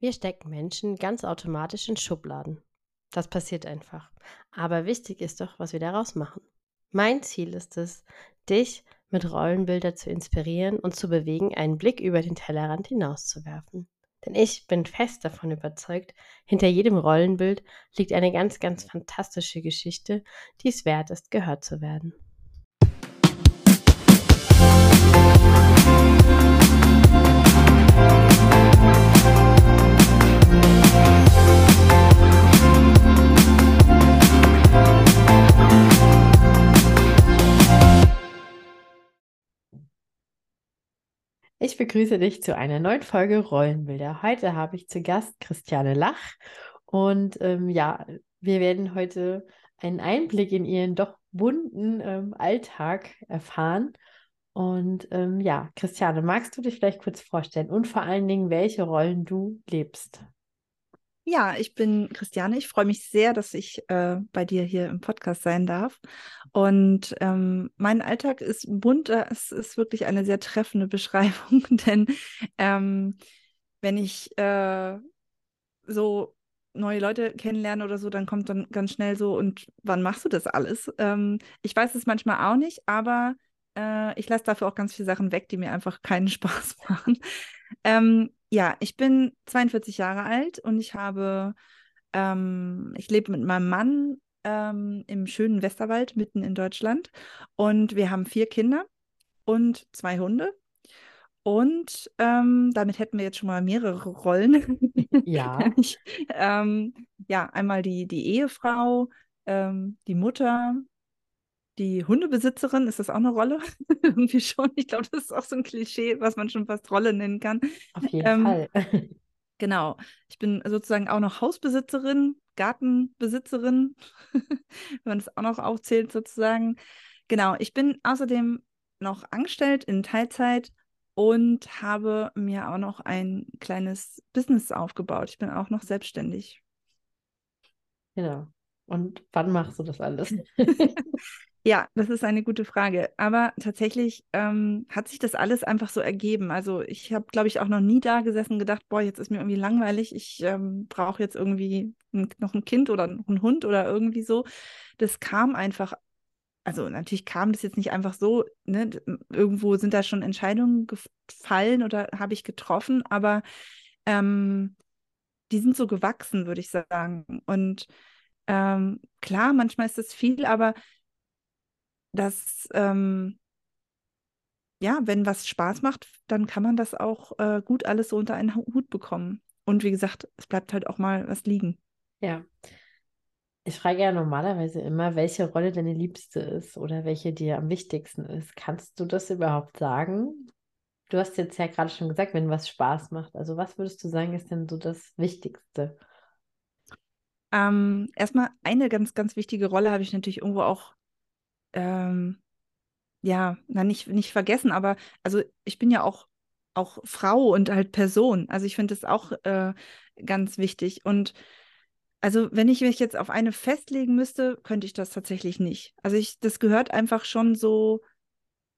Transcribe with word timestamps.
Wir 0.00 0.14
stecken 0.14 0.48
Menschen 0.48 0.96
ganz 0.96 1.24
automatisch 1.24 1.88
in 1.90 1.96
Schubladen. 1.96 2.62
Das 3.10 3.28
passiert 3.28 3.66
einfach. 3.66 4.10
Aber 4.50 4.86
wichtig 4.86 5.20
ist 5.20 5.42
doch, 5.42 5.58
was 5.58 5.74
wir 5.74 5.80
daraus 5.80 6.14
machen. 6.14 6.40
Mein 6.90 7.22
Ziel 7.22 7.54
ist 7.54 7.76
es, 7.76 8.02
dich 8.48 8.82
mit 9.10 9.30
Rollenbilder 9.30 9.94
zu 9.94 10.08
inspirieren 10.08 10.78
und 10.78 10.96
zu 10.96 11.08
bewegen, 11.08 11.54
einen 11.54 11.76
Blick 11.76 12.00
über 12.00 12.22
den 12.22 12.34
Tellerrand 12.34 12.88
hinauszuwerfen. 12.88 13.88
Denn 14.24 14.34
ich 14.34 14.66
bin 14.66 14.86
fest 14.86 15.24
davon 15.24 15.50
überzeugt, 15.50 16.14
hinter 16.46 16.66
jedem 16.66 16.96
Rollenbild 16.96 17.62
liegt 17.96 18.14
eine 18.14 18.32
ganz, 18.32 18.58
ganz 18.58 18.84
fantastische 18.84 19.60
Geschichte, 19.60 20.24
die 20.62 20.68
es 20.68 20.86
wert 20.86 21.10
ist, 21.10 21.30
gehört 21.30 21.62
zu 21.62 21.82
werden. 21.82 22.14
Ich 41.62 41.76
begrüße 41.76 42.18
dich 42.18 42.42
zu 42.42 42.56
einer 42.56 42.80
neuen 42.80 43.02
Folge 43.02 43.38
Rollenbilder. 43.40 44.22
Heute 44.22 44.54
habe 44.54 44.76
ich 44.76 44.88
zu 44.88 45.02
Gast 45.02 45.38
Christiane 45.40 45.92
Lach 45.92 46.16
und 46.86 47.36
ähm, 47.42 47.68
ja, 47.68 48.06
wir 48.40 48.60
werden 48.60 48.94
heute 48.94 49.46
einen 49.76 50.00
Einblick 50.00 50.52
in 50.52 50.64
ihren 50.64 50.94
doch 50.94 51.18
bunten 51.32 52.00
ähm, 52.02 52.34
Alltag 52.38 53.10
erfahren. 53.28 53.92
Und 54.54 55.08
ähm, 55.10 55.38
ja, 55.42 55.68
Christiane, 55.76 56.22
magst 56.22 56.56
du 56.56 56.62
dich 56.62 56.76
vielleicht 56.76 57.02
kurz 57.02 57.20
vorstellen 57.20 57.68
und 57.68 57.86
vor 57.86 58.00
allen 58.00 58.26
Dingen, 58.26 58.48
welche 58.48 58.84
Rollen 58.84 59.26
du 59.26 59.60
lebst? 59.68 60.24
Ja, 61.24 61.54
ich 61.56 61.74
bin 61.74 62.08
Christiane. 62.12 62.58
Ich 62.58 62.66
freue 62.66 62.84
mich 62.86 63.08
sehr, 63.08 63.32
dass 63.32 63.54
ich 63.54 63.82
äh, 63.88 64.16
bei 64.32 64.44
dir 64.44 64.62
hier 64.64 64.86
im 64.88 65.00
Podcast 65.00 65.42
sein 65.42 65.66
darf. 65.66 66.00
Und 66.52 67.14
ähm, 67.20 67.70
mein 67.76 68.02
Alltag 68.02 68.40
ist 68.40 68.66
bunt. 68.68 69.10
Es 69.10 69.52
ist 69.52 69.76
wirklich 69.76 70.06
eine 70.06 70.24
sehr 70.24 70.40
treffende 70.40 70.86
Beschreibung, 70.88 71.64
denn 71.70 72.06
ähm, 72.58 73.16
wenn 73.80 73.96
ich 73.98 74.36
äh, 74.38 74.98
so 75.86 76.36
neue 76.74 77.00
Leute 77.00 77.32
kennenlerne 77.32 77.84
oder 77.84 77.98
so, 77.98 78.10
dann 78.10 78.26
kommt 78.26 78.48
dann 78.48 78.68
ganz 78.70 78.92
schnell 78.92 79.16
so, 79.16 79.36
und 79.36 79.66
wann 79.82 80.02
machst 80.02 80.24
du 80.24 80.28
das 80.28 80.46
alles? 80.46 80.90
Ähm, 80.98 81.38
ich 81.62 81.76
weiß 81.76 81.94
es 81.96 82.06
manchmal 82.06 82.50
auch 82.52 82.56
nicht, 82.56 82.80
aber 82.86 83.34
äh, 83.76 84.18
ich 84.18 84.28
lasse 84.28 84.44
dafür 84.44 84.68
auch 84.68 84.74
ganz 84.76 84.94
viele 84.94 85.06
Sachen 85.06 85.32
weg, 85.32 85.48
die 85.48 85.56
mir 85.58 85.72
einfach 85.72 86.02
keinen 86.02 86.28
Spaß 86.30 86.76
machen. 86.88 87.18
Ähm, 87.84 88.30
ja, 88.50 88.76
ich 88.80 88.96
bin 88.96 89.32
42 89.46 89.98
Jahre 89.98 90.24
alt 90.24 90.58
und 90.58 90.78
ich 90.78 90.94
habe, 90.94 91.54
ähm, 92.12 92.94
ich 92.96 93.10
lebe 93.10 93.32
mit 93.32 93.42
meinem 93.42 93.68
Mann 93.68 94.16
ähm, 94.44 95.04
im 95.06 95.26
schönen 95.26 95.62
Westerwald 95.62 96.16
mitten 96.16 96.42
in 96.42 96.54
Deutschland 96.54 97.10
und 97.56 97.94
wir 97.94 98.10
haben 98.10 98.26
vier 98.26 98.46
Kinder 98.46 98.84
und 99.44 99.86
zwei 99.92 100.18
Hunde. 100.18 100.52
Und 101.42 102.10
ähm, 102.18 102.70
damit 102.74 102.98
hätten 102.98 103.16
wir 103.16 103.24
jetzt 103.24 103.38
schon 103.38 103.46
mal 103.46 103.62
mehrere 103.62 104.10
Rollen. 104.10 104.78
Ja. 105.26 105.58
ich, 105.76 105.98
ähm, 106.34 106.94
ja, 107.28 107.46
einmal 107.46 107.82
die, 107.82 108.06
die 108.06 108.26
Ehefrau, 108.34 109.08
ähm, 109.46 109.98
die 110.06 110.14
Mutter, 110.14 110.74
die 111.80 112.04
Hundebesitzerin, 112.04 112.86
ist 112.86 112.98
das 112.98 113.08
auch 113.08 113.14
eine 113.14 113.30
Rolle? 113.30 113.58
Irgendwie 114.02 114.40
schon. 114.40 114.70
Ich 114.76 114.86
glaube, 114.86 115.08
das 115.10 115.24
ist 115.24 115.32
auch 115.32 115.44
so 115.44 115.56
ein 115.56 115.62
Klischee, 115.62 116.20
was 116.20 116.36
man 116.36 116.50
schon 116.50 116.66
fast 116.66 116.90
Rolle 116.90 117.14
nennen 117.14 117.40
kann. 117.40 117.58
Auf 117.94 118.04
jeden 118.04 118.26
ähm, 118.26 118.42
Fall. 118.44 118.68
genau. 119.58 119.96
Ich 120.28 120.38
bin 120.38 120.62
sozusagen 120.66 121.08
auch 121.08 121.20
noch 121.20 121.40
Hausbesitzerin, 121.40 122.36
Gartenbesitzerin, 122.56 123.96
wenn 124.32 124.58
man 125.04 125.18
das 125.20 125.34
auch 125.34 125.42
noch 125.42 125.58
aufzählt, 125.58 126.12
sozusagen. 126.12 126.76
Genau. 127.28 127.56
Ich 127.58 127.72
bin 127.72 127.98
außerdem 128.02 128.62
noch 128.98 129.24
angestellt 129.30 129.84
in 129.84 130.02
Teilzeit 130.02 130.70
und 131.14 131.80
habe 131.80 132.30
mir 132.34 132.68
auch 132.68 132.78
noch 132.78 133.00
ein 133.00 133.46
kleines 133.58 134.22
Business 134.34 134.70
aufgebaut. 134.70 135.30
Ich 135.30 135.38
bin 135.38 135.48
auch 135.48 135.70
noch 135.70 135.82
selbstständig. 135.82 136.62
Genau. 138.14 138.48
Und 138.84 139.24
wann 139.32 139.50
machst 139.50 139.78
du 139.78 139.82
das 139.82 139.98
alles? 139.98 140.34
Ja, 141.64 141.88
das 141.94 142.08
ist 142.08 142.24
eine 142.24 142.42
gute 142.42 142.64
Frage. 142.64 143.10
Aber 143.18 143.52
tatsächlich 143.60 144.24
ähm, 144.32 144.86
hat 144.88 145.08
sich 145.08 145.18
das 145.18 145.34
alles 145.34 145.62
einfach 145.62 145.90
so 145.90 146.00
ergeben. 146.00 146.50
Also 146.50 146.80
ich 146.82 147.12
habe, 147.12 147.26
glaube 147.30 147.48
ich, 147.48 147.60
auch 147.60 147.68
noch 147.68 147.80
nie 147.80 148.00
da 148.00 148.20
gesessen 148.22 148.54
und 148.54 148.58
gedacht, 148.60 148.88
boah, 148.88 149.02
jetzt 149.02 149.18
ist 149.18 149.30
mir 149.30 149.38
irgendwie 149.38 149.56
langweilig. 149.56 150.14
Ich 150.14 150.42
ähm, 150.42 150.86
brauche 150.88 151.22
jetzt 151.22 151.36
irgendwie 151.36 151.94
ein, 152.14 152.28
noch 152.38 152.54
ein 152.54 152.64
Kind 152.64 152.88
oder 152.88 153.06
noch 153.08 153.28
einen 153.28 153.42
Hund 153.42 153.64
oder 153.66 153.84
irgendwie 153.86 154.22
so. 154.22 154.44
Das 154.98 155.20
kam 155.20 155.54
einfach. 155.54 155.92
Also 156.64 156.88
natürlich 156.88 157.24
kam 157.24 157.52
das 157.52 157.62
jetzt 157.62 157.76
nicht 157.76 157.92
einfach 157.92 158.14
so. 158.14 158.44
Ne? 158.64 158.90
Irgendwo 159.32 159.76
sind 159.76 159.94
da 159.94 160.02
schon 160.02 160.22
Entscheidungen 160.22 160.86
gefallen 160.86 161.82
oder 161.82 162.08
habe 162.18 162.34
ich 162.34 162.44
getroffen, 162.44 163.02
aber 163.08 163.42
ähm, 164.06 164.76
die 165.52 165.58
sind 165.60 165.76
so 165.76 165.86
gewachsen, 165.86 166.46
würde 166.46 166.60
ich 166.60 166.70
sagen. 166.70 167.24
Und 167.46 167.86
ähm, 168.46 169.00
klar, 169.20 169.52
manchmal 169.52 169.86
ist 169.86 169.98
das 169.98 170.12
viel, 170.14 170.44
aber 170.44 170.74
dass, 172.12 172.68
ähm, 172.74 173.38
ja, 174.82 175.00
wenn 175.02 175.26
was 175.26 175.46
Spaß 175.46 175.82
macht, 175.82 176.10
dann 176.26 176.46
kann 176.46 176.62
man 176.62 176.76
das 176.76 176.94
auch 176.94 177.38
äh, 177.38 177.62
gut 177.62 177.84
alles 177.84 178.08
so 178.08 178.16
unter 178.16 178.34
einen 178.34 178.54
Hut 178.54 178.88
bekommen. 178.88 179.42
Und 179.64 179.84
wie 179.84 179.90
gesagt, 179.90 180.28
es 180.36 180.46
bleibt 180.46 180.72
halt 180.72 180.86
auch 180.86 180.98
mal 180.98 181.28
was 181.28 181.44
liegen. 181.44 181.78
Ja. 182.20 182.44
Ich 183.64 183.78
frage 183.78 184.00
ja 184.00 184.10
normalerweise 184.10 184.80
immer, 184.80 185.14
welche 185.16 185.50
Rolle 185.50 185.70
deine 185.70 185.92
liebste 185.92 186.40
ist 186.40 186.76
oder 186.76 187.04
welche 187.04 187.32
dir 187.32 187.58
am 187.58 187.68
wichtigsten 187.68 188.24
ist. 188.24 188.56
Kannst 188.56 188.98
du 188.98 189.04
das 189.04 189.28
überhaupt 189.30 189.76
sagen? 189.76 190.50
Du 191.10 191.18
hast 191.18 191.36
jetzt 191.36 191.58
ja 191.58 191.66
gerade 191.66 191.90
schon 191.90 192.08
gesagt, 192.08 192.34
wenn 192.34 192.48
was 192.48 192.68
Spaß 192.68 193.10
macht. 193.10 193.34
Also 193.36 193.56
was 193.56 193.76
würdest 193.76 194.02
du 194.02 194.08
sagen, 194.08 194.32
ist 194.32 194.50
denn 194.50 194.66
so 194.68 194.78
das 194.78 195.12
Wichtigste? 195.16 195.98
Ähm, 197.52 198.08
erstmal 198.14 198.48
eine 198.62 198.88
ganz, 198.88 199.12
ganz 199.12 199.36
wichtige 199.36 199.66
Rolle 199.66 199.90
habe 199.90 200.02
ich 200.02 200.12
natürlich 200.12 200.38
irgendwo 200.38 200.62
auch 200.62 200.94
ähm, 201.72 202.40
ja, 203.22 203.58
nicht, 203.68 204.08
nicht 204.08 204.32
vergessen, 204.32 204.72
aber 204.72 204.96
also 205.22 205.42
ich 205.64 205.78
bin 205.78 205.90
ja 205.90 206.02
auch, 206.02 206.26
auch 206.74 206.98
Frau 207.04 207.52
und 207.52 207.70
halt 207.70 207.92
Person. 207.92 208.48
Also 208.48 208.66
ich 208.66 208.76
finde 208.76 208.94
das 208.94 209.04
auch 209.04 209.32
äh, 209.44 209.74
ganz 210.24 210.56
wichtig. 210.58 211.04
Und 211.04 211.34
also 212.20 212.48
wenn 212.52 212.68
ich 212.68 212.80
mich 212.80 212.98
jetzt 212.98 213.16
auf 213.16 213.30
eine 213.30 213.52
festlegen 213.52 214.14
müsste, 214.14 214.58
könnte 214.62 214.86
ich 214.86 214.92
das 214.92 215.10
tatsächlich 215.10 215.60
nicht. 215.60 215.94
Also 216.02 216.16
ich, 216.16 216.38
das 216.40 216.58
gehört 216.58 216.92
einfach 216.92 217.24
schon 217.24 217.54
so 217.54 218.00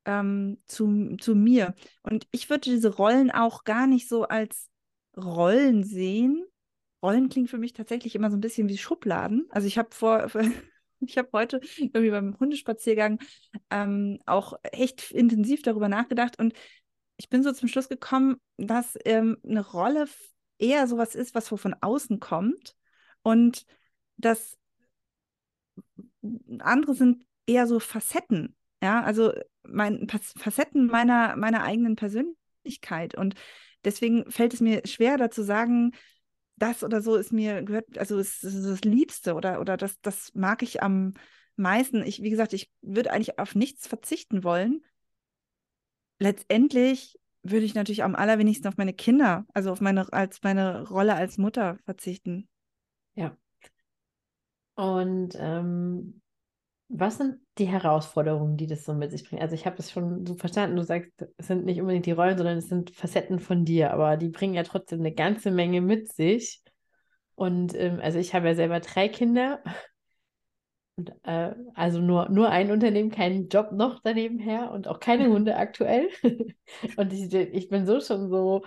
ähm, 0.05 0.59
zu, 0.67 1.17
zu 1.21 1.35
mir. 1.35 1.75
Und 2.03 2.27
ich 2.31 2.51
würde 2.51 2.71
diese 2.71 2.95
Rollen 2.95 3.31
auch 3.31 3.65
gar 3.65 3.87
nicht 3.87 4.09
so 4.09 4.25
als 4.25 4.69
Rollen 5.17 5.85
sehen. 5.85 6.45
Rollen 7.03 7.29
klingt 7.29 7.51
für 7.51 7.59
mich 7.59 7.73
tatsächlich 7.73 8.15
immer 8.15 8.31
so 8.31 8.37
ein 8.37 8.41
bisschen 8.41 8.69
wie 8.69 8.79
Schubladen. 8.79 9.47
Also 9.51 9.67
ich 9.67 9.79
habe 9.79 9.91
vor, 9.93 10.29
Ich 11.07 11.19
habe 11.19 11.29
heute 11.33 11.61
irgendwie 11.77 12.11
beim 12.11 12.39
Hundespaziergang 12.39 13.19
ähm, 13.71 14.21
auch 14.27 14.55
echt 14.63 15.11
intensiv 15.11 15.63
darüber 15.63 15.89
nachgedacht 15.89 16.39
und 16.39 16.55
ich 17.17 17.29
bin 17.29 17.43
so 17.43 17.53
zum 17.53 17.69
Schluss 17.69 17.89
gekommen, 17.89 18.37
dass 18.57 18.99
ähm, 19.05 19.39
eine 19.45 19.65
Rolle 19.65 20.07
eher 20.59 20.87
sowas 20.87 21.15
ist, 21.15 21.35
was 21.35 21.49
von 21.49 21.75
außen 21.81 22.21
kommt 22.21 22.75
und 23.23 23.65
dass 24.17 24.57
andere 26.59 26.95
sind 26.95 27.25
eher 27.47 27.67
so 27.67 27.81
Facetten, 27.81 28.57
ja, 28.83 29.03
also 29.03 29.33
mein, 29.65 30.09
Facetten 30.09 30.87
meiner, 30.87 31.37
meiner 31.37 31.63
eigenen 31.63 31.97
Persönlichkeit 31.97 33.15
und 33.17 33.35
deswegen 33.85 34.31
fällt 34.31 34.55
es 34.55 34.61
mir 34.61 34.83
schwer, 34.87 35.17
da 35.17 35.31
zu 35.31 35.43
sagen, 35.43 35.93
das 36.57 36.85
oder 36.85 37.03
so 37.03 37.17
ist 37.17 37.33
mir 37.33 37.63
gehört, 37.63 37.99
also 37.99 38.19
ist, 38.19 38.45
ist 38.45 38.65
das 38.65 38.83
Liebste 38.83 39.35
oder, 39.35 39.61
oder 39.61 39.77
das, 39.77 40.01
das 40.01 40.35
mag 40.35 40.63
ich 40.63 40.83
am 40.83 41.15
meisten. 41.57 42.03
Ich, 42.03 42.23
wie 42.23 42.31
gesagt, 42.31 42.53
ich 42.53 42.71
würde 42.81 43.13
eigentlich 43.13 43.39
auf 43.39 43.55
nichts 43.55 43.87
verzichten 43.87 44.45
wollen. 44.45 44.83
Letztendlich 46.19 47.19
würde 47.43 47.65
ich 47.65 47.75
natürlich 47.75 48.05
am 48.05 48.15
allerwenigsten 48.15 48.69
auf 48.69 48.77
meine 48.77 48.93
Kinder, 48.93 49.45
also 49.53 49.73
auf 49.73 49.81
meine, 49.81 50.13
als 50.13 50.43
meine 50.43 50.89
Rolle 50.89 51.15
als 51.15 51.39
Mutter 51.39 51.79
verzichten. 51.85 52.49
Ja. 53.15 53.37
Und 54.75 55.37
ähm, 55.39 56.23
was 56.95 57.17
sind 57.17 57.37
die 57.59 57.67
Herausforderungen, 57.67 58.57
die 58.57 58.67
das 58.67 58.85
so 58.85 58.93
mit 58.93 59.11
sich 59.11 59.25
bringt? 59.25 59.41
Also 59.43 59.55
ich 59.55 59.65
habe 59.67 59.77
es 59.79 59.91
schon 59.91 60.27
so 60.27 60.35
verstanden, 60.35 60.77
du 60.77 60.85
sagst, 60.85 61.11
es 61.39 61.47
sind 61.47 61.65
nicht 61.65 61.81
unbedingt 61.81 62.05
die 62.05 62.13
Rollen, 62.13 62.37
sondern 62.37 62.59
es 62.59 62.69
sind 62.69 62.91
Facetten 62.91 63.41
von 63.41 63.65
dir, 63.65 63.93
aber 63.93 64.19
die 64.19 64.29
bringen 64.29 64.55
ja 64.55 64.63
trotzdem 64.63 65.01
eine 65.01 65.15
ganze 65.15 65.51
Menge 65.51 65.81
mit 65.81 66.13
sich. 66.13 66.63
Und 67.35 67.75
ähm, 67.75 67.99
also 68.03 68.19
ich 68.19 68.35
habe 68.35 68.49
ja 68.49 68.55
selber 68.55 68.81
drei 68.81 69.09
Kinder. 69.09 69.63
Und, 70.97 71.13
äh, 71.23 71.55
also 71.75 72.01
nur, 72.01 72.29
nur 72.29 72.51
ein 72.51 72.71
Unternehmen, 72.71 73.11
keinen 73.11 73.49
Job 73.49 73.73
noch 73.73 74.01
daneben 74.05 74.39
her 74.39 74.71
und 74.71 74.87
auch 74.87 75.01
keine 75.01 75.29
Hunde 75.33 75.57
aktuell. 75.57 76.11
und 76.99 77.13
ich, 77.13 77.33
ich 77.33 77.69
bin 77.71 77.87
so 77.87 78.01
schon 78.01 78.29
so, 78.29 78.63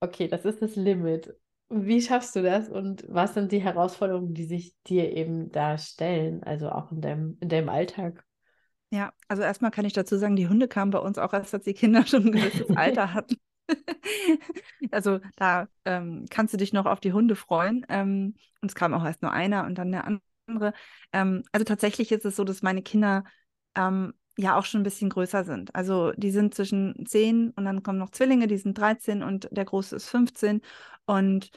okay, 0.00 0.28
das 0.28 0.46
ist 0.46 0.62
das 0.62 0.76
Limit. 0.76 1.34
Wie 1.70 2.02
schaffst 2.02 2.34
du 2.34 2.42
das 2.42 2.68
und 2.68 3.04
was 3.08 3.34
sind 3.34 3.52
die 3.52 3.62
Herausforderungen, 3.62 4.34
die 4.34 4.44
sich 4.44 4.74
dir 4.86 5.12
eben 5.12 5.50
da 5.52 5.78
stellen, 5.78 6.42
also 6.42 6.68
auch 6.70 6.90
in 6.90 7.00
deinem, 7.00 7.38
in 7.40 7.48
deinem 7.48 7.68
Alltag? 7.68 8.24
Ja, 8.90 9.12
also 9.28 9.42
erstmal 9.42 9.70
kann 9.70 9.84
ich 9.84 9.92
dazu 9.92 10.18
sagen, 10.18 10.34
die 10.34 10.48
Hunde 10.48 10.66
kamen 10.66 10.90
bei 10.90 10.98
uns 10.98 11.16
auch 11.16 11.32
erst, 11.32 11.54
als 11.54 11.64
die 11.64 11.74
Kinder 11.74 12.04
schon 12.06 12.26
ein 12.26 12.32
gewisses 12.32 12.76
Alter 12.76 13.14
hatten. 13.14 13.36
also 14.90 15.20
da 15.36 15.68
ähm, 15.84 16.26
kannst 16.28 16.52
du 16.52 16.58
dich 16.58 16.72
noch 16.72 16.86
auf 16.86 16.98
die 16.98 17.12
Hunde 17.12 17.36
freuen. 17.36 17.86
Ähm, 17.88 18.34
und 18.60 18.70
es 18.70 18.74
kam 18.74 18.92
auch 18.92 19.04
erst 19.04 19.22
nur 19.22 19.32
einer 19.32 19.64
und 19.64 19.76
dann 19.76 19.92
der 19.92 20.06
andere. 20.48 20.72
Ähm, 21.12 21.44
also 21.52 21.64
tatsächlich 21.64 22.10
ist 22.10 22.24
es 22.24 22.34
so, 22.34 22.42
dass 22.42 22.62
meine 22.62 22.82
Kinder 22.82 23.24
ähm, 23.76 24.12
ja 24.36 24.56
auch 24.56 24.64
schon 24.64 24.80
ein 24.80 24.84
bisschen 24.84 25.10
größer 25.10 25.44
sind. 25.44 25.74
Also 25.74 26.12
die 26.12 26.30
sind 26.30 26.54
zwischen 26.54 27.04
10 27.06 27.50
und 27.50 27.64
dann 27.64 27.82
kommen 27.82 27.98
noch 27.98 28.10
Zwillinge, 28.10 28.46
die 28.46 28.58
sind 28.58 28.78
13 28.78 29.22
und 29.22 29.48
der 29.50 29.64
Große 29.64 29.96
ist 29.96 30.08
15. 30.08 30.60
Und 31.06 31.50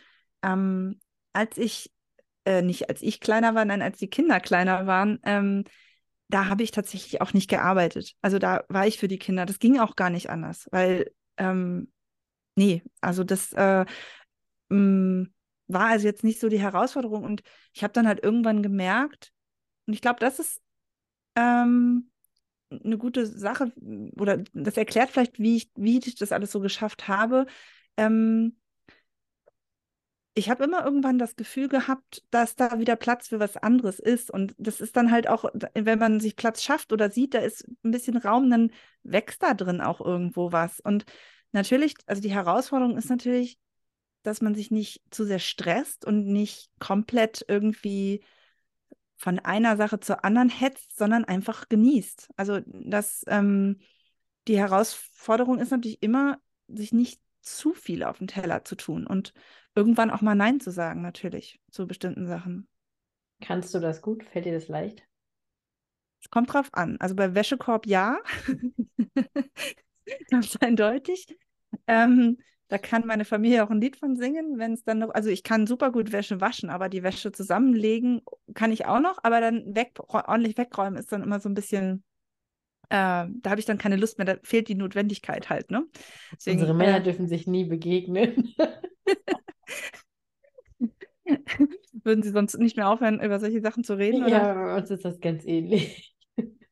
ähm, 0.44 1.00
als 1.34 1.58
ich, 1.58 1.92
äh, 2.46 2.62
nicht 2.62 2.90
als 2.90 3.02
ich 3.02 3.20
kleiner 3.20 3.56
war, 3.56 3.66
nein, 3.66 3.81
als 3.81 4.00
die 4.00 4.10
Kinder 4.10 4.40
kleiner 4.40 4.88
waren, 4.88 5.20
ähm, 5.24 5.64
da 6.30 6.48
habe 6.48 6.64
ich 6.64 6.72
tatsächlich 6.72 7.22
auch 7.22 7.34
nicht 7.34 7.50
gearbeitet. 7.50 8.14
Also 8.22 8.40
da 8.40 8.64
war 8.70 8.88
ich 8.88 8.98
für 8.98 9.08
die 9.08 9.20
Kinder. 9.20 9.46
Das 9.46 9.60
ging 9.60 9.80
auch 9.80 9.96
gar 9.96 10.10
nicht 10.10 10.30
anders, 10.30 10.68
weil, 10.72 11.12
ähm, 11.38 11.92
nee, 12.56 12.84
also 13.02 13.24
das 13.24 13.54
äh, 13.54 13.86
mm, 14.70 15.34
war 15.68 15.88
also 15.88 16.08
jetzt 16.08 16.24
nicht 16.24 16.40
so 16.40 16.50
die 16.50 16.60
Herausforderung. 16.60 17.24
Und 17.24 17.44
ich 17.74 17.84
habe 17.84 17.94
dann 17.94 18.08
halt 18.08 18.24
irgendwann 18.24 18.64
gemerkt, 18.64 19.31
und 19.86 19.94
ich 19.94 20.02
glaube, 20.02 20.20
das 20.20 20.40
ist 20.40 20.62
ähm, 21.36 22.12
eine 22.84 22.98
gute 22.98 23.25
Sache, 23.25 23.72
oder 24.18 24.44
das 24.54 24.78
erklärt 24.78 25.12
vielleicht, 25.12 25.40
wie 25.40 25.58
ich, 25.58 25.72
wie 25.75 26.00
ich 26.00 26.16
das 26.16 26.31
alles 26.31 26.52
so 26.52 26.60
geschafft 26.60 27.08
habe. 27.08 27.46
Ähm, 27.98 28.58
ich 30.36 30.50
habe 30.50 30.64
immer 30.64 30.84
irgendwann 30.84 31.20
das 31.20 31.36
Gefühl 31.36 31.68
gehabt, 31.68 32.24
dass 32.31 32.56
da 32.56 32.80
wieder 32.80 32.96
Platz 32.96 33.28
für 33.28 33.40
was 33.40 33.56
anderes 33.58 34.00
ist. 34.00 34.31
Und 34.31 34.56
das 34.58 34.81
ist 34.81 34.96
dann 34.98 35.12
halt 35.12 35.28
auch, 35.28 35.46
wenn 35.75 36.00
man 36.00 36.20
sich 36.20 36.36
Platz 36.36 36.64
schafft 36.64 36.92
oder 36.92 37.12
sieht, 37.12 37.36
da 37.36 37.40
ist 37.40 37.68
ein 37.84 37.92
bisschen 37.92 38.18
Raum, 38.18 38.50
dann 38.50 38.72
wächst 39.04 39.44
da 39.44 39.54
drin 39.54 39.80
auch 39.80 40.02
irgendwo 40.02 40.52
was. 40.52 40.80
Und 40.80 41.06
natürlich, 41.52 41.96
also 42.08 42.22
die 42.22 42.31
Herausforderung 42.31 42.98
ist 42.98 43.10
natürlich, 43.10 43.60
dass 44.24 44.42
man 44.42 44.56
sich 44.56 44.72
nicht 44.72 45.02
zu 45.12 45.24
sehr 45.25 45.40
stresst 45.40 46.06
und 46.06 46.25
nicht 46.25 46.70
komplett 46.80 47.46
irgendwie 47.48 48.24
von 49.24 49.40
einer 49.40 49.78
Sache 49.78 50.02
zur 50.02 50.25
anderen 50.25 50.50
hetzt, 50.50 50.98
sondern 50.98 51.24
einfach 51.24 51.70
genießt. 51.70 52.31
Also 52.36 52.60
das, 52.66 53.24
ähm, 53.28 53.80
die 54.50 54.58
Herausforderung 54.58 55.60
ist 55.60 55.72
natürlich 55.72 56.04
immer, 56.04 56.40
sich 56.68 56.92
nicht 56.92 57.22
zu 57.42 57.74
viel 57.74 58.04
auf 58.04 58.18
den 58.18 58.28
Teller 58.28 58.66
zu 58.66 58.75
tun 58.75 59.08
und 59.08 59.34
irgendwann 59.75 60.12
auch 60.12 60.22
mal 60.22 60.36
Nein 60.36 60.60
zu 60.60 60.72
sagen, 60.72 61.02
natürlich, 61.02 61.62
zu 61.72 61.88
bestimmten 61.88 62.28
Sachen. 62.28 62.68
Kannst 63.40 63.74
du 63.74 63.80
das 63.80 64.02
gut? 64.02 64.25
Fällt 64.25 64.44
dir 64.44 64.54
das 64.54 64.68
leicht? 64.68 65.04
Es 66.22 66.30
kommt 66.30 66.54
drauf 66.54 66.68
an. 66.74 66.98
Also 67.00 67.16
bei 67.16 67.34
Wäschekorb 67.34 67.88
ja. 67.88 68.18
Ganz 70.30 70.58
eindeutig. 70.58 71.38
Ähm, 71.88 72.40
da 72.74 72.80
kann 72.80 73.06
meine 73.06 73.24
Familie 73.24 73.64
auch 73.64 73.70
ein 73.70 73.80
Lied 73.80 73.98
von 73.98 74.16
singen, 74.16 74.58
wenn 74.58 74.74
es 74.74 74.84
dann 74.84 74.98
noch, 74.98 75.12
also 75.12 75.30
ich 75.30 75.44
kann 75.44 75.68
super 75.68 75.92
gut 75.92 76.12
Wäsche 76.12 76.42
waschen, 76.42 76.72
aber 76.72 76.90
die 76.90 77.04
Wäsche 77.04 77.31
zusammenlegen 77.31 78.24
kann 78.56 78.72
ich 78.72 78.88
auch 78.88 79.00
noch, 79.00 79.20
aber 79.22 79.42
dann 79.42 79.75
weg, 79.75 79.92
ordentlich 80.08 80.58
wegräumen 80.58 80.98
ist 80.98 81.12
dann 81.12 81.22
immer 81.22 81.40
so 81.40 81.50
ein 81.50 81.54
bisschen, 81.54 82.04
äh, 82.90 83.28
da 83.28 83.42
habe 83.46 83.60
ich 83.60 83.68
dann 83.68 83.78
keine 83.78 83.96
Lust 83.96 84.18
mehr, 84.18 84.25
da 84.25 84.38
fehlt 84.42 84.70
die 84.70 84.74
Notwendigkeit 84.74 85.52
halt, 85.52 85.70
ne? 85.70 85.86
Deswegen, 86.31 86.62
Unsere 86.62 86.74
Männer 86.74 86.98
äh, 86.98 87.04
dürfen 87.04 87.28
sich 87.28 87.46
nie 87.46 87.66
begegnen. 87.66 88.56
Würden 92.04 92.24
Sie 92.24 92.31
sonst 92.31 92.58
nicht 92.58 92.75
mehr 92.75 92.90
aufhören, 92.90 93.22
über 93.22 93.40
solche 93.40 93.62
Sachen 93.62 93.84
zu 93.84 94.00
reden? 94.00 94.28
Ja, 94.28 94.52
oder? 94.52 94.56
bei 94.56 94.78
uns 94.78 94.90
ist 94.90 95.06
das 95.06 95.20
ganz 95.20 95.46
ähnlich. 95.46 96.16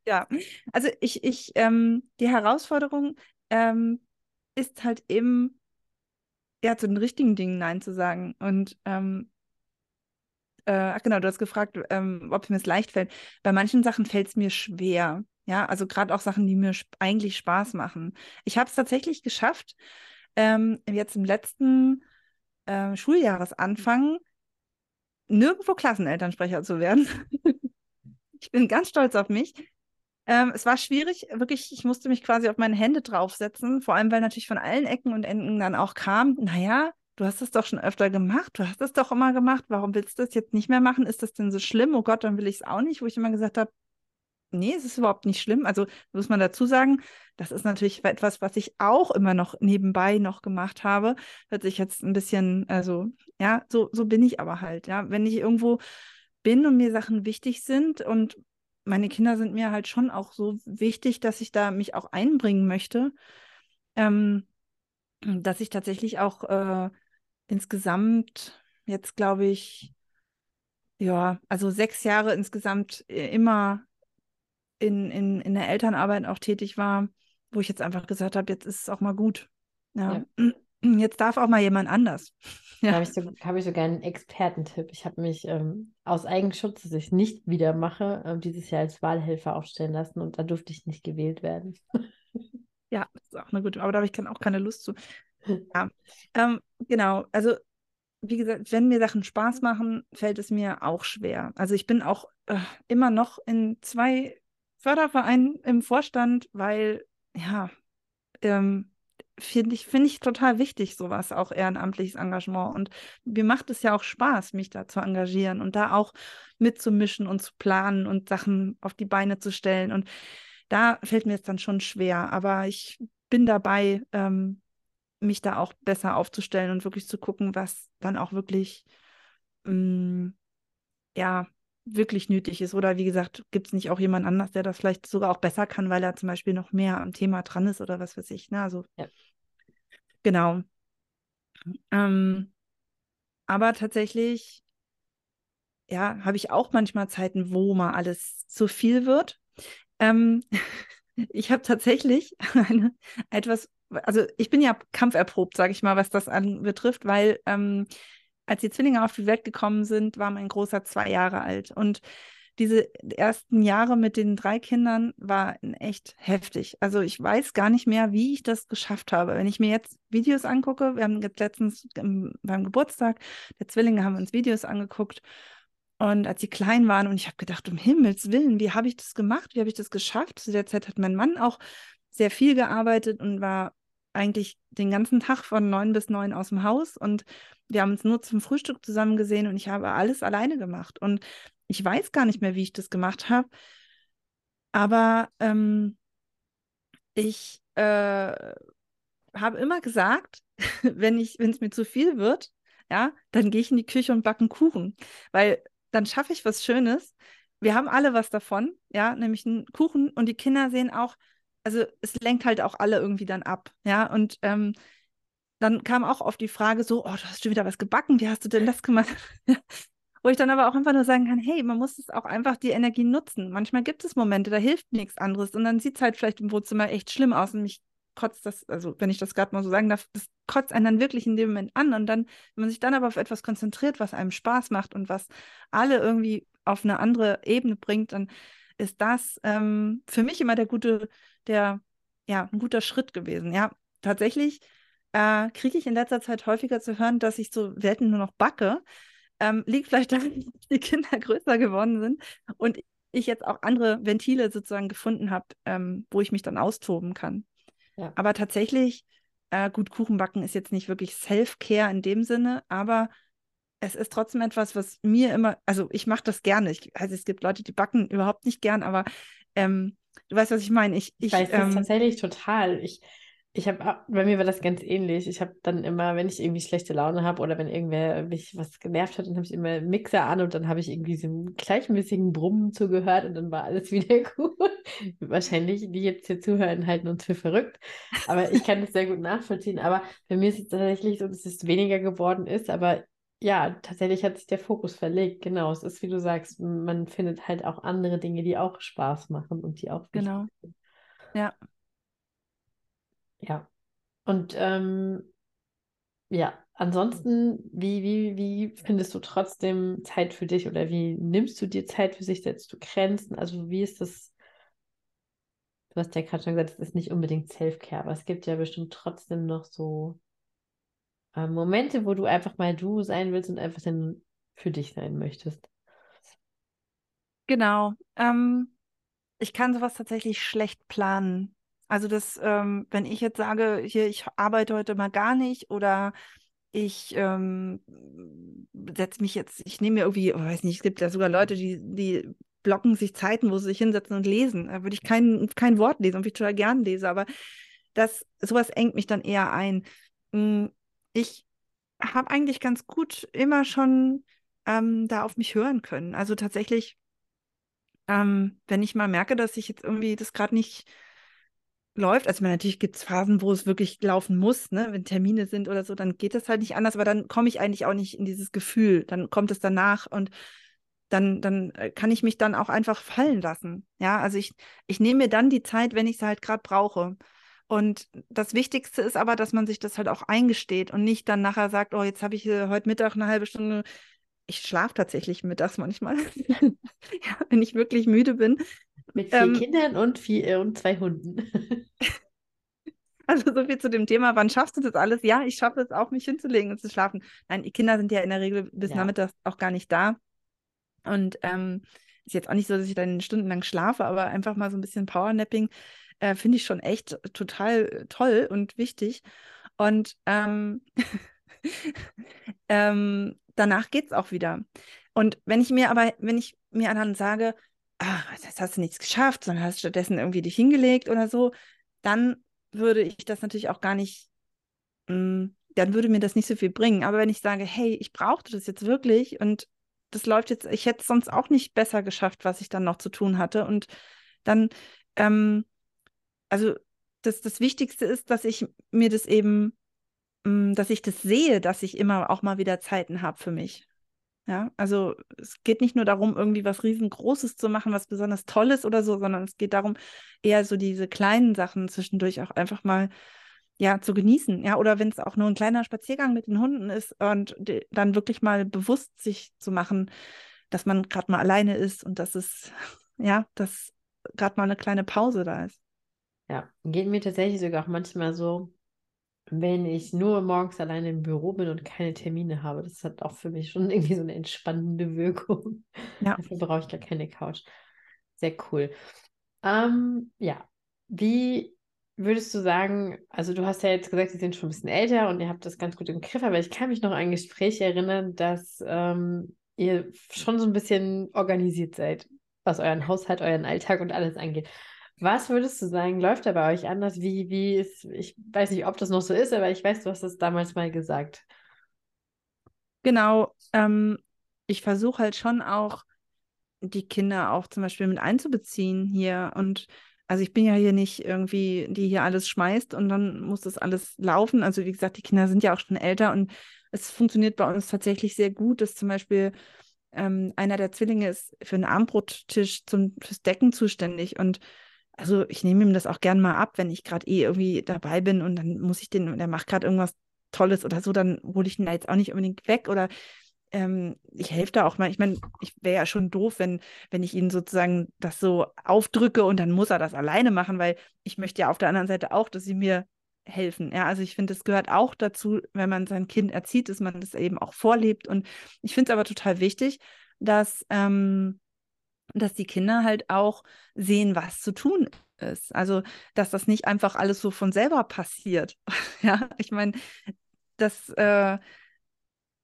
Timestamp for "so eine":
474.15-474.34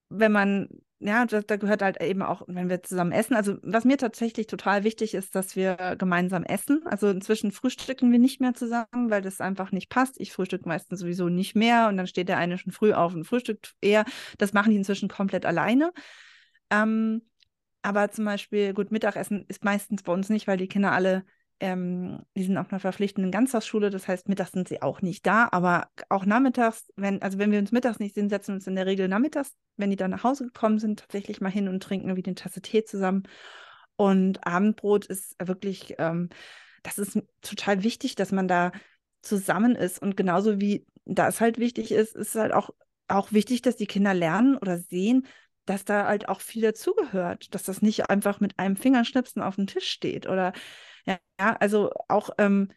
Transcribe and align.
wenn 0.10 0.32
man 0.32 0.70
ja, 1.00 1.26
da, 1.28 1.42
da, 1.42 1.58
gehört 1.58 1.84
halt 1.84 2.02
eben 2.02 2.24
auch, 2.24 2.42
wenn 2.48 2.70
wir 2.70 2.82
zusammen 2.82 3.12
essen. 3.12 3.36
Also, 3.36 3.58
was 3.62 3.86
mir 3.86 3.98
tatsächlich 3.98 4.48
total 4.48 4.84
wichtig 4.84 5.14
ist, 5.14 5.36
dass 5.36 5.56
wir 5.56 5.96
gemeinsam 5.98 6.44
essen. 6.44 6.82
Also, 6.86 7.10
inzwischen 7.10 7.52
frühstücken 7.52 8.12
wir 8.12 8.18
nicht 8.18 8.42
mehr 8.42 8.56
zusammen, 8.56 9.10
weil 9.10 9.22
das 9.22 9.40
einfach 9.40 9.72
nicht 9.72 9.90
passt. 9.90 10.20
Ich 10.20 10.34
frühstücke 10.34 10.68
meistens 10.68 11.00
sowieso 11.02 11.30
nicht 11.30 11.56
mehr 11.56 11.88
und 11.88 11.98
dann 11.98 12.08
steht 12.08 12.30
der 12.30 12.38
eine 12.38 12.58
schon 12.58 12.72
früh 12.72 12.94
auf 12.94 13.14
und 13.14 13.26
frühstückt 13.26 13.76
eher. 13.80 14.06
Das 14.40 14.54
machen 14.54 14.72
die 14.72 14.78
inzwischen 14.78 15.08
komplett 15.08 15.46
alleine. 15.46 15.94
Ähm, 16.72 17.22
aber 17.88 18.12
zum 18.12 18.26
Beispiel, 18.26 18.74
gut, 18.74 18.92
Mittagessen 18.92 19.46
ist 19.48 19.64
meistens 19.64 20.04
bei 20.04 20.14
uns 20.14 20.30
nicht, 20.30 20.48
weil 20.48 20.58
die 20.58 20.68
Kinder 20.68 20.92
alle 20.92 21.24
ähm, 21.60 22.20
die 22.36 22.44
sind 22.44 22.58
auf 22.58 22.72
einer 22.72 22.80
verpflichtenden 22.80 23.32
Ganztagsschule, 23.32 23.90
das 23.90 24.08
heißt, 24.08 24.30
mittags 24.30 24.52
sind 24.52 24.68
sie 24.68 24.82
auch 24.82 25.02
nicht 25.02 25.26
da, 25.26 25.50
aber 25.52 25.88
auch 26.10 26.26
nachmittags, 26.26 26.92
wenn, 26.96 27.22
also 27.22 27.40
wenn 27.40 27.52
wir 27.52 27.60
uns 27.60 27.72
mittags 27.72 28.00
nicht 28.00 28.14
sehen, 28.14 28.30
setzen 28.30 28.50
wir 28.50 28.56
uns 28.56 28.68
in 28.68 28.76
der 28.76 28.86
Regel 28.86 29.08
nachmittags, 29.08 29.56
wenn 29.76 29.90
die 29.90 29.96
dann 29.96 30.12
nach 30.12 30.24
Hause 30.24 30.46
gekommen 30.46 30.78
sind, 30.78 31.00
tatsächlich 31.00 31.42
mal 31.42 31.50
hin 31.50 31.68
und 31.68 31.82
trinken 31.82 32.10
irgendwie 32.10 32.28
eine 32.28 32.36
Tasse 32.36 32.62
Tee 32.62 32.84
zusammen. 32.84 33.24
Und 33.96 34.46
Abendbrot 34.46 35.08
ist 35.08 35.36
wirklich, 35.44 35.96
ähm, 35.98 36.30
das 36.84 37.00
ist 37.00 37.20
total 37.42 37.84
wichtig, 37.84 38.16
dass 38.16 38.32
man 38.32 38.48
da 38.48 38.72
zusammen 39.24 39.76
ist. 39.76 40.00
Und 40.00 40.16
genauso 40.16 40.60
wie 40.60 40.86
das 41.06 41.42
halt 41.42 41.58
wichtig 41.58 41.92
ist, 41.92 42.16
ist 42.16 42.36
halt 42.36 42.54
auch, 42.54 42.70
auch 43.08 43.32
wichtig, 43.32 43.64
dass 43.64 43.76
die 43.76 43.88
Kinder 43.88 44.14
lernen 44.14 44.58
oder 44.58 44.78
sehen, 44.78 45.26
dass 45.68 45.86
da 45.86 46.08
halt 46.08 46.30
auch 46.30 46.42
viel 46.42 46.64
dazugehört, 46.64 47.54
dass 47.54 47.64
das 47.64 47.82
nicht 47.82 48.10
einfach 48.10 48.40
mit 48.40 48.58
einem 48.58 48.78
Fingerschnipsen 48.78 49.42
auf 49.42 49.56
dem 49.56 49.68
Tisch 49.68 49.90
steht 49.90 50.28
oder 50.28 50.54
ja, 51.06 51.20
also 51.38 51.92
auch, 52.08 52.32
ähm, 52.38 52.70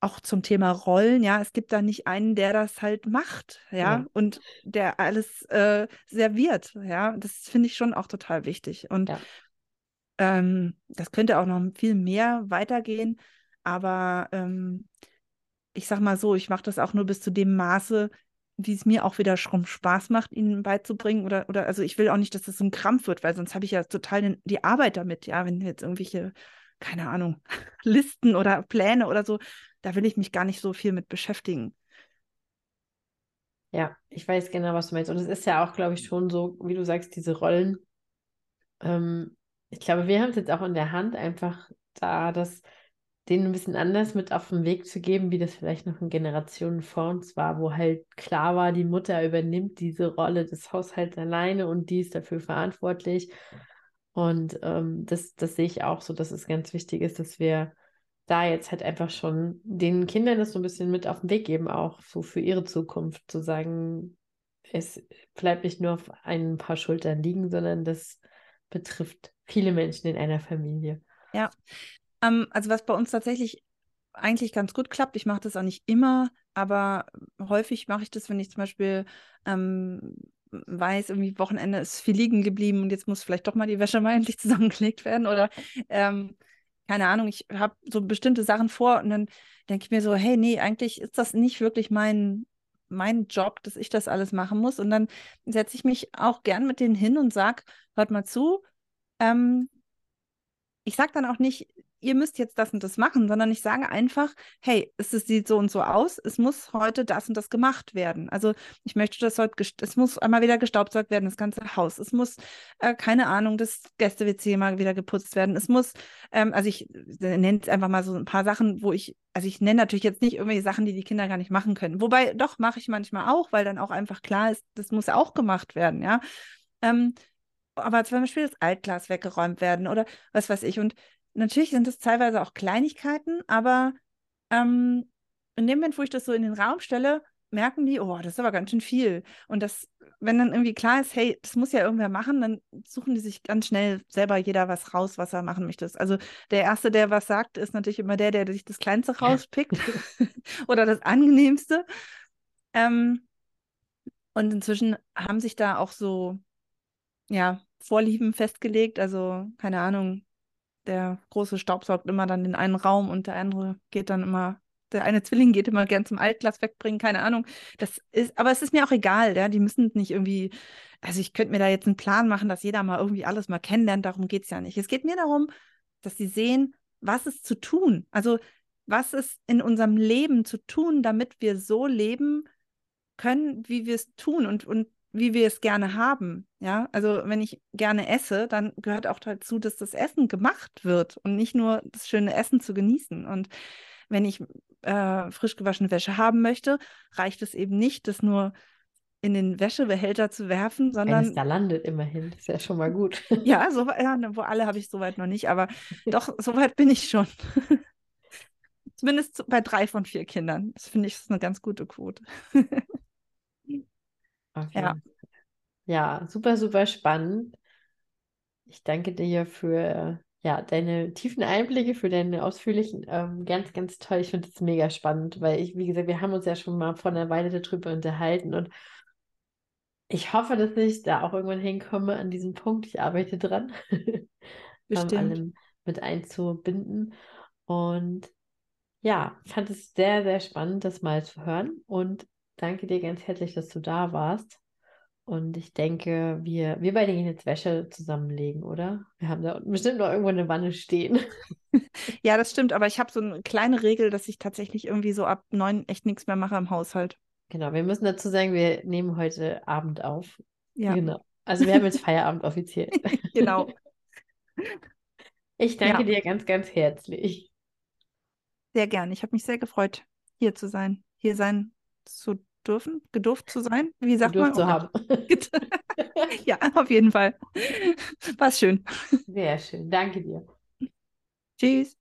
auch 0.00 0.20
zum 0.20 0.42
Thema 0.42 0.70
Rollen, 0.70 1.22
ja, 1.22 1.40
es 1.40 1.52
gibt 1.52 1.72
da 1.72 1.82
nicht 1.82 2.06
einen, 2.06 2.34
der 2.34 2.52
das 2.52 2.80
halt 2.80 3.06
macht, 3.06 3.60
ja, 3.70 3.78
ja. 3.78 4.06
und 4.12 4.40
der 4.62 5.00
alles 5.00 5.42
äh, 5.46 5.88
serviert, 6.06 6.74
ja, 6.82 7.16
das 7.16 7.32
finde 7.32 7.66
ich 7.66 7.76
schon 7.76 7.92
auch 7.92 8.06
total 8.06 8.44
wichtig. 8.44 8.90
Und 8.90 9.10
ja. 9.10 9.20
ähm, 10.18 10.76
das 10.88 11.10
könnte 11.12 11.38
auch 11.38 11.46
noch 11.46 11.60
viel 11.74 11.94
mehr 11.94 12.44
weitergehen, 12.46 13.20
aber 13.62 14.28
ähm, 14.32 14.88
ich 15.74 15.86
sag 15.86 16.00
mal 16.00 16.16
so, 16.16 16.34
ich 16.34 16.48
mache 16.48 16.62
das 16.62 16.78
auch 16.78 16.94
nur 16.94 17.04
bis 17.04 17.20
zu 17.20 17.30
dem 17.30 17.56
Maße, 17.56 18.10
wie 18.66 18.74
es 18.74 18.86
mir 18.86 19.04
auch 19.04 19.18
wieder 19.18 19.36
schon 19.36 19.66
Spaß 19.66 20.10
macht, 20.10 20.32
ihnen 20.32 20.62
beizubringen. 20.62 21.24
Oder, 21.24 21.48
oder 21.48 21.66
also 21.66 21.82
ich 21.82 21.98
will 21.98 22.08
auch 22.08 22.16
nicht, 22.16 22.34
dass 22.34 22.42
das 22.42 22.58
so 22.58 22.64
ein 22.64 22.70
Krampf 22.70 23.06
wird, 23.06 23.22
weil 23.22 23.34
sonst 23.34 23.54
habe 23.54 23.64
ich 23.64 23.70
ja 23.72 23.84
total 23.84 24.22
den, 24.22 24.42
die 24.44 24.64
Arbeit 24.64 24.96
damit, 24.96 25.26
ja, 25.26 25.44
wenn 25.44 25.60
jetzt 25.60 25.82
irgendwelche 25.82 26.32
keine 26.80 27.08
Ahnung, 27.08 27.40
Listen 27.84 28.34
oder 28.34 28.62
Pläne 28.62 29.06
oder 29.06 29.24
so, 29.24 29.38
da 29.82 29.94
will 29.94 30.06
ich 30.06 30.16
mich 30.16 30.32
gar 30.32 30.44
nicht 30.44 30.60
so 30.60 30.72
viel 30.72 30.92
mit 30.92 31.08
beschäftigen. 31.08 31.74
Ja, 33.70 33.96
ich 34.08 34.26
weiß 34.26 34.50
genau, 34.50 34.74
was 34.74 34.88
du 34.88 34.96
meinst. 34.96 35.10
Und 35.10 35.18
es 35.18 35.28
ist 35.28 35.46
ja 35.46 35.64
auch, 35.64 35.74
glaube 35.74 35.94
ich, 35.94 36.04
schon 36.04 36.28
so, 36.28 36.58
wie 36.64 36.74
du 36.74 36.84
sagst, 36.84 37.14
diese 37.14 37.38
Rollen. 37.38 37.78
Ähm, 38.80 39.36
ich 39.68 39.78
glaube, 39.78 40.08
wir 40.08 40.20
haben 40.20 40.30
es 40.30 40.36
jetzt 40.36 40.50
auch 40.50 40.62
in 40.62 40.74
der 40.74 40.90
Hand, 40.90 41.14
einfach 41.14 41.70
da 41.94 42.32
das 42.32 42.62
denen 43.30 43.46
ein 43.46 43.52
bisschen 43.52 43.76
anders 43.76 44.14
mit 44.14 44.32
auf 44.32 44.48
den 44.48 44.64
Weg 44.64 44.86
zu 44.86 45.00
geben, 45.00 45.30
wie 45.30 45.38
das 45.38 45.54
vielleicht 45.54 45.86
noch 45.86 46.00
in 46.00 46.10
Generationen 46.10 46.82
vor 46.82 47.08
uns 47.10 47.36
war, 47.36 47.60
wo 47.60 47.72
halt 47.72 48.04
klar 48.16 48.56
war, 48.56 48.72
die 48.72 48.84
Mutter 48.84 49.24
übernimmt 49.24 49.78
diese 49.78 50.08
Rolle 50.14 50.44
des 50.44 50.72
Haushalts 50.72 51.16
alleine 51.16 51.68
und 51.68 51.90
die 51.90 52.00
ist 52.00 52.16
dafür 52.16 52.40
verantwortlich. 52.40 53.32
Und 54.12 54.58
ähm, 54.62 55.06
das, 55.06 55.36
das 55.36 55.54
sehe 55.54 55.66
ich 55.66 55.84
auch 55.84 56.00
so, 56.00 56.12
dass 56.12 56.32
es 56.32 56.48
ganz 56.48 56.74
wichtig 56.74 57.02
ist, 57.02 57.20
dass 57.20 57.38
wir 57.38 57.72
da 58.26 58.44
jetzt 58.44 58.72
halt 58.72 58.82
einfach 58.82 59.10
schon 59.10 59.60
den 59.62 60.06
Kindern 60.08 60.38
das 60.38 60.52
so 60.52 60.58
ein 60.58 60.62
bisschen 60.62 60.90
mit 60.90 61.06
auf 61.06 61.20
den 61.20 61.30
Weg 61.30 61.46
geben, 61.46 61.68
auch 61.68 62.00
so 62.02 62.22
für 62.22 62.40
ihre 62.40 62.64
Zukunft, 62.64 63.22
zu 63.30 63.40
sagen, 63.40 64.16
es 64.72 65.00
bleibt 65.34 65.62
nicht 65.62 65.80
nur 65.80 65.94
auf 65.94 66.10
ein 66.24 66.56
paar 66.56 66.76
Schultern 66.76 67.22
liegen, 67.22 67.48
sondern 67.48 67.84
das 67.84 68.20
betrifft 68.70 69.32
viele 69.46 69.72
Menschen 69.72 70.08
in 70.08 70.16
einer 70.16 70.40
Familie. 70.40 71.00
Ja, 71.32 71.50
ähm, 72.22 72.46
also 72.50 72.70
was 72.70 72.84
bei 72.84 72.94
uns 72.94 73.10
tatsächlich 73.10 73.62
eigentlich 74.12 74.52
ganz 74.52 74.74
gut 74.74 74.90
klappt, 74.90 75.16
ich 75.16 75.26
mache 75.26 75.40
das 75.40 75.56
auch 75.56 75.62
nicht 75.62 75.84
immer, 75.86 76.30
aber 76.54 77.06
häufig 77.40 77.88
mache 77.88 78.02
ich 78.02 78.10
das, 78.10 78.28
wenn 78.28 78.40
ich 78.40 78.50
zum 78.50 78.58
Beispiel 78.62 79.04
ähm, 79.46 80.16
weiß, 80.50 81.10
irgendwie 81.10 81.38
Wochenende 81.38 81.78
ist 81.78 82.00
viel 82.00 82.16
liegen 82.16 82.42
geblieben 82.42 82.82
und 82.82 82.90
jetzt 82.90 83.06
muss 83.06 83.22
vielleicht 83.22 83.46
doch 83.46 83.54
mal 83.54 83.66
die 83.66 83.78
Wäsche 83.78 84.00
mal 84.00 84.14
endlich 84.16 84.38
zusammengelegt 84.38 85.04
werden 85.04 85.26
oder 85.26 85.48
ähm, 85.88 86.36
keine 86.88 87.06
Ahnung, 87.06 87.28
ich 87.28 87.46
habe 87.52 87.76
so 87.82 88.00
bestimmte 88.00 88.42
Sachen 88.42 88.68
vor 88.68 88.98
und 89.00 89.10
dann 89.10 89.26
denke 89.68 89.84
ich 89.84 89.90
mir 89.92 90.02
so, 90.02 90.14
hey, 90.16 90.36
nee, 90.36 90.58
eigentlich 90.58 91.00
ist 91.00 91.18
das 91.18 91.34
nicht 91.34 91.60
wirklich 91.60 91.90
mein, 91.92 92.46
mein 92.88 93.26
Job, 93.28 93.62
dass 93.62 93.76
ich 93.76 93.90
das 93.90 94.08
alles 94.08 94.32
machen 94.32 94.58
muss. 94.58 94.80
Und 94.80 94.90
dann 94.90 95.06
setze 95.46 95.76
ich 95.76 95.84
mich 95.84 96.08
auch 96.14 96.42
gern 96.42 96.66
mit 96.66 96.80
denen 96.80 96.96
hin 96.96 97.16
und 97.16 97.32
sage, 97.32 97.62
hört 97.94 98.10
mal 98.10 98.24
zu, 98.24 98.64
ähm, 99.20 99.68
ich 100.84 100.96
sage 100.96 101.12
dann 101.12 101.24
auch 101.26 101.38
nicht, 101.38 101.68
ihr 102.00 102.14
müsst 102.14 102.38
jetzt 102.38 102.58
das 102.58 102.72
und 102.72 102.82
das 102.82 102.96
machen, 102.96 103.28
sondern 103.28 103.50
ich 103.50 103.62
sage 103.62 103.88
einfach, 103.88 104.32
hey, 104.60 104.92
es, 104.96 105.10
sieht 105.10 105.46
so 105.46 105.58
und 105.58 105.70
so 105.70 105.82
aus, 105.82 106.18
es 106.18 106.38
muss 106.38 106.72
heute 106.72 107.04
das 107.04 107.28
und 107.28 107.36
das 107.36 107.50
gemacht 107.50 107.94
werden. 107.94 108.28
Also 108.28 108.52
ich 108.84 108.96
möchte, 108.96 109.18
dass 109.20 109.38
heute, 109.38 109.64
es 109.80 109.96
muss 109.96 110.18
einmal 110.18 110.42
wieder 110.42 110.58
gestaubsaugt 110.58 111.10
werden, 111.10 111.26
das 111.26 111.36
ganze 111.36 111.76
Haus. 111.76 111.98
Es 111.98 112.12
muss, 112.12 112.36
äh, 112.78 112.94
keine 112.94 113.26
Ahnung, 113.26 113.58
das 113.58 113.82
Gäste-WC 113.98 114.56
mal 114.56 114.78
wieder 114.78 114.94
geputzt 114.94 115.36
werden. 115.36 115.56
Es 115.56 115.68
muss, 115.68 115.92
ähm, 116.32 116.52
also 116.52 116.68
ich 116.68 116.88
äh, 117.20 117.36
nenne 117.36 117.60
es 117.62 117.68
einfach 117.68 117.88
mal 117.88 118.02
so 118.02 118.14
ein 118.14 118.24
paar 118.24 118.44
Sachen, 118.44 118.82
wo 118.82 118.92
ich, 118.92 119.16
also 119.34 119.46
ich 119.46 119.60
nenne 119.60 119.78
natürlich 119.78 120.04
jetzt 120.04 120.22
nicht 120.22 120.34
irgendwelche 120.34 120.62
Sachen, 120.62 120.86
die 120.86 120.94
die 120.94 121.04
Kinder 121.04 121.28
gar 121.28 121.36
nicht 121.36 121.50
machen 121.50 121.74
können. 121.74 122.00
Wobei, 122.00 122.34
doch, 122.34 122.58
mache 122.58 122.78
ich 122.78 122.88
manchmal 122.88 123.28
auch, 123.28 123.52
weil 123.52 123.64
dann 123.64 123.78
auch 123.78 123.90
einfach 123.90 124.22
klar 124.22 124.50
ist, 124.50 124.64
das 124.74 124.90
muss 124.90 125.08
auch 125.08 125.34
gemacht 125.34 125.74
werden, 125.74 126.02
ja. 126.02 126.20
Ähm, 126.82 127.14
aber 127.74 128.04
zum 128.04 128.20
Beispiel 128.20 128.46
das 128.46 128.60
Altglas 128.60 129.08
weggeräumt 129.08 129.60
werden 129.60 129.86
oder 129.86 130.04
was 130.32 130.48
weiß 130.48 130.62
ich. 130.62 130.78
Und 130.78 130.94
natürlich 131.34 131.70
sind 131.70 131.86
es 131.88 131.98
teilweise 131.98 132.40
auch 132.42 132.54
Kleinigkeiten, 132.54 133.42
aber 133.46 133.92
ähm, 134.50 135.10
in 135.56 135.66
dem 135.66 135.78
Moment, 135.78 135.98
wo 135.98 136.02
ich 136.02 136.10
das 136.10 136.24
so 136.24 136.32
in 136.32 136.42
den 136.42 136.54
Raum 136.54 136.80
stelle, 136.80 137.22
merken 137.50 137.86
die, 137.86 138.00
oh, 138.00 138.18
das 138.18 138.34
ist 138.34 138.40
aber 138.40 138.52
ganz 138.52 138.70
schön 138.70 138.80
viel. 138.80 139.22
Und 139.48 139.60
das, 139.60 139.88
wenn 140.20 140.38
dann 140.38 140.52
irgendwie 140.52 140.74
klar 140.74 141.00
ist, 141.00 141.14
hey, 141.16 141.38
das 141.42 141.56
muss 141.56 141.72
ja 141.72 141.80
irgendwer 141.80 142.08
machen, 142.08 142.40
dann 142.40 142.60
suchen 142.86 143.14
die 143.14 143.20
sich 143.20 143.42
ganz 143.42 143.66
schnell 143.66 144.02
selber 144.08 144.36
jeder 144.36 144.68
was 144.68 144.94
raus, 144.94 145.18
was 145.18 145.32
er 145.32 145.42
machen 145.42 145.66
möchte. 145.66 145.90
Also 145.96 146.16
der 146.50 146.62
Erste, 146.62 146.90
der 146.90 147.10
was 147.10 147.26
sagt, 147.26 147.58
ist 147.58 147.74
natürlich 147.74 147.98
immer 147.98 148.16
der, 148.16 148.30
der 148.30 148.46
sich 148.46 148.64
das 148.64 148.78
Kleinste 148.78 149.18
rauspickt 149.18 149.76
oder 150.68 150.86
das 150.86 151.02
Angenehmste. 151.02 151.84
Ähm, 152.72 153.26
und 154.34 154.52
inzwischen 154.52 154.96
haben 155.16 155.40
sich 155.40 155.56
da 155.56 155.76
auch 155.76 155.92
so, 155.92 156.38
ja, 157.28 157.60
Vorlieben 157.82 158.34
festgelegt. 158.34 158.98
Also, 158.98 159.46
keine 159.58 159.80
Ahnung, 159.80 160.24
der 160.90 161.18
große 161.30 161.58
staubsaugt 161.58 162.06
immer 162.06 162.26
dann 162.26 162.44
in 162.44 162.54
einen 162.54 162.74
Raum 162.74 163.08
und 163.08 163.26
der 163.26 163.36
andere 163.36 163.78
geht 163.90 164.10
dann 164.10 164.22
immer 164.22 164.60
der 164.92 165.04
eine 165.04 165.22
Zwilling 165.22 165.52
geht 165.52 165.68
immer 165.68 165.86
gern 165.86 166.04
zum 166.04 166.18
Altglas 166.18 166.60
wegbringen, 166.62 166.98
keine 166.98 167.22
Ahnung. 167.22 167.46
Das 167.78 168.00
ist, 168.12 168.36
aber 168.36 168.50
es 168.50 168.62
ist 168.62 168.72
mir 168.72 168.84
auch 168.84 168.90
egal, 168.90 169.36
ja. 169.36 169.48
Die 169.48 169.60
müssen 169.60 169.90
nicht 169.94 170.10
irgendwie, 170.10 170.50
also 171.00 171.20
ich 171.20 171.32
könnte 171.32 171.52
mir 171.52 171.58
da 171.58 171.68
jetzt 171.68 171.86
einen 171.86 171.96
Plan 171.96 172.28
machen, 172.28 172.48
dass 172.48 172.62
jeder 172.62 172.82
mal 172.82 172.98
irgendwie 172.98 173.24
alles 173.24 173.48
mal 173.48 173.58
kennenlernt, 173.58 174.04
darum 174.04 174.28
geht 174.28 174.44
es 174.44 174.50
ja 174.50 174.60
nicht. 174.60 174.76
Es 174.78 174.88
geht 174.88 175.04
mir 175.04 175.16
darum, 175.16 175.48
dass 176.02 176.16
sie 176.16 176.26
sehen, 176.26 176.74
was 177.00 177.26
ist 177.26 177.44
zu 177.44 177.54
tun. 177.54 178.06
Also 178.10 178.38
was 178.86 179.12
ist 179.12 179.38
in 179.46 179.62
unserem 179.62 179.96
Leben 179.96 180.44
zu 180.44 180.58
tun, 180.66 181.02
damit 181.02 181.36
wir 181.40 181.58
so 181.58 181.86
leben 181.86 182.44
können, 183.16 183.68
wie 183.68 183.86
wir 183.86 183.94
es 183.94 184.12
tun 184.16 184.46
und, 184.46 184.64
und 184.64 184.88
wie 185.12 185.34
wir 185.34 185.46
es 185.46 185.60
gerne 185.60 185.94
haben. 185.94 186.46
Ja, 186.60 186.88
also 186.92 187.22
wenn 187.24 187.40
ich 187.40 187.60
gerne 187.72 188.08
esse, 188.08 188.46
dann 188.48 188.72
gehört 188.76 189.06
auch 189.06 189.18
dazu, 189.18 189.58
dass 189.58 189.76
das 189.76 189.94
Essen 189.94 190.28
gemacht 190.28 190.84
wird 190.84 191.16
und 191.18 191.36
nicht 191.36 191.54
nur 191.54 191.82
das 191.86 192.08
schöne 192.08 192.34
Essen 192.34 192.60
zu 192.60 192.74
genießen. 192.74 193.26
Und 193.26 193.48
wenn 194.08 194.24
ich 194.24 194.42
äh, 194.82 195.30
frisch 195.30 195.56
gewaschene 195.56 195.90
Wäsche 195.90 196.16
haben 196.16 196.42
möchte, 196.42 196.78
reicht 197.12 197.42
es 197.42 197.54
eben 197.54 197.76
nicht, 197.76 198.08
das 198.08 198.22
nur 198.22 198.52
in 199.22 199.34
den 199.34 199.60
Wäschebehälter 199.60 200.30
zu 200.30 200.48
werfen, 200.48 200.92
sondern. 200.94 201.22
Wenn 201.22 201.28
es 201.28 201.34
da 201.34 201.42
landet 201.42 201.84
immerhin, 201.84 202.32
ist 202.32 202.48
ja 202.48 202.58
schon 202.58 202.78
mal 202.78 202.90
gut. 202.90 203.22
ja, 203.44 203.70
so, 203.70 203.86
ja, 203.86 204.16
ne, 204.16 204.34
wo 204.34 204.40
alle 204.40 204.66
habe 204.66 204.78
ich 204.78 204.88
soweit 204.88 205.18
noch 205.18 205.26
nicht, 205.26 205.48
aber 205.48 205.68
doch, 206.06 206.34
soweit 206.38 206.76
bin 206.76 206.90
ich 206.90 207.08
schon. 207.08 207.26
Zumindest 208.96 209.44
bei 209.48 209.60
drei 209.60 209.86
von 209.86 210.04
vier 210.04 210.24
Kindern. 210.24 210.72
Das 210.74 210.88
finde 210.88 211.08
ich 211.08 211.14
ist 211.14 211.30
eine 211.30 211.38
ganz 211.38 211.62
gute 211.62 211.86
Quote. 211.86 212.22
Ja. 214.72 214.94
ja, 215.86 216.26
super, 216.28 216.56
super 216.56 216.86
spannend. 216.86 217.56
Ich 218.66 218.82
danke 218.82 219.12
dir 219.12 219.46
für 219.46 220.20
ja, 220.42 220.62
deine 220.62 221.12
tiefen 221.12 221.42
Einblicke, 221.42 221.94
für 221.94 222.08
deine 222.08 222.44
ausführlichen, 222.44 223.04
ähm, 223.08 223.44
ganz, 223.44 223.72
ganz 223.72 223.98
toll. 223.98 224.18
Ich 224.18 224.30
finde 224.30 224.48
es 224.48 224.60
mega 224.60 224.88
spannend, 224.88 225.40
weil 225.40 225.60
ich, 225.60 225.76
wie 225.76 225.86
gesagt, 225.86 226.08
wir 226.08 226.20
haben 226.20 226.32
uns 226.32 226.46
ja 226.46 226.56
schon 226.56 226.78
mal 226.78 226.96
vor 226.96 227.10
einer 227.10 227.28
Weile 227.28 227.50
darüber 227.50 227.92
unterhalten 227.92 228.54
und 228.54 228.70
ich 230.08 230.32
hoffe, 230.32 230.56
dass 230.56 230.76
ich 230.76 231.02
da 231.02 231.22
auch 231.22 231.32
irgendwann 231.34 231.60
hinkomme 231.60 232.16
an 232.16 232.30
diesem 232.30 232.54
Punkt. 232.54 232.86
Ich 232.86 233.00
arbeite 233.00 233.38
dran, 233.38 233.72
ähm, 233.90 234.28
allem 234.90 235.54
mit 235.84 236.02
einzubinden. 236.02 237.14
Und 237.64 238.28
ja, 239.02 239.38
fand 239.46 239.70
es 239.70 239.94
sehr, 239.94 240.24
sehr 240.24 240.40
spannend, 240.40 240.84
das 240.84 241.02
mal 241.02 241.24
zu 241.24 241.44
hören. 241.46 241.82
Und 241.86 242.26
danke 242.62 242.86
dir 242.86 243.00
ganz 243.00 243.26
herzlich, 243.26 243.54
dass 243.54 243.68
du 243.68 243.80
da 243.80 244.12
warst. 244.12 244.60
Und 245.24 245.56
ich 245.56 245.72
denke, 245.72 246.40
wir, 246.42 246.78
wir 246.80 246.92
beide 246.92 247.12
gehen 247.12 247.26
jetzt 247.26 247.46
Wäsche 247.46 247.88
zusammenlegen, 247.88 248.64
oder? 248.64 249.04
Wir 249.18 249.28
haben 249.28 249.42
da 249.42 249.60
bestimmt 249.64 249.98
noch 249.98 250.08
irgendwo 250.08 250.28
eine 250.28 250.48
Wanne 250.48 250.72
stehen. 250.72 251.18
Ja, 252.22 252.36
das 252.36 252.50
stimmt, 252.50 252.72
aber 252.72 252.86
ich 252.86 252.98
habe 252.98 253.12
so 253.12 253.20
eine 253.20 253.42
kleine 253.42 253.82
Regel, 253.82 254.10
dass 254.10 254.26
ich 254.26 254.38
tatsächlich 254.38 254.86
irgendwie 254.86 255.12
so 255.12 255.24
ab 255.24 255.44
neun 255.50 255.86
echt 255.86 256.04
nichts 256.04 256.26
mehr 256.26 256.34
mache 256.34 256.56
im 256.56 256.70
Haushalt. 256.70 257.16
Genau, 257.48 257.72
wir 257.72 257.84
müssen 257.84 258.04
dazu 258.04 258.28
sagen, 258.28 258.52
wir 258.52 258.84
nehmen 258.84 259.16
heute 259.16 259.66
Abend 259.68 260.02
auf. 260.02 260.40
Ja. 260.74 260.94
Genau. 260.94 261.24
Also 261.44 261.66
wir 261.66 261.74
haben 261.74 261.84
jetzt 261.84 262.00
Feierabend 262.00 262.42
offiziell. 262.42 262.90
genau. 263.34 263.68
Ich 265.58 265.76
danke 265.76 266.02
ja. 266.02 266.14
dir 266.14 266.20
ganz, 266.22 266.44
ganz 266.46 266.74
herzlich. 266.74 267.50
Sehr 268.72 268.86
gern. 268.86 269.12
Ich 269.12 269.22
habe 269.22 269.34
mich 269.34 269.44
sehr 269.44 269.58
gefreut, 269.58 270.04
hier 270.38 270.54
zu 270.54 270.68
sein, 270.68 271.04
hier 271.18 271.36
sein 271.36 271.72
zu 272.04 272.44
dürfen, 272.66 273.02
gedurft 273.12 273.50
zu 273.50 273.60
sein. 273.60 273.90
Wie 274.00 274.16
sagt 274.16 274.34
gedurft 274.34 274.50
man? 274.52 274.54
zu 274.54 274.66
haben. 274.66 274.88
ja, 276.44 276.58
auf 276.74 276.90
jeden 276.90 277.10
Fall. 277.12 277.38
War 278.38 278.50
schön. 278.52 278.84
Sehr 279.26 279.58
schön. 279.58 279.90
Danke 279.90 280.20
dir. 280.22 280.46
Tschüss. 281.58 281.96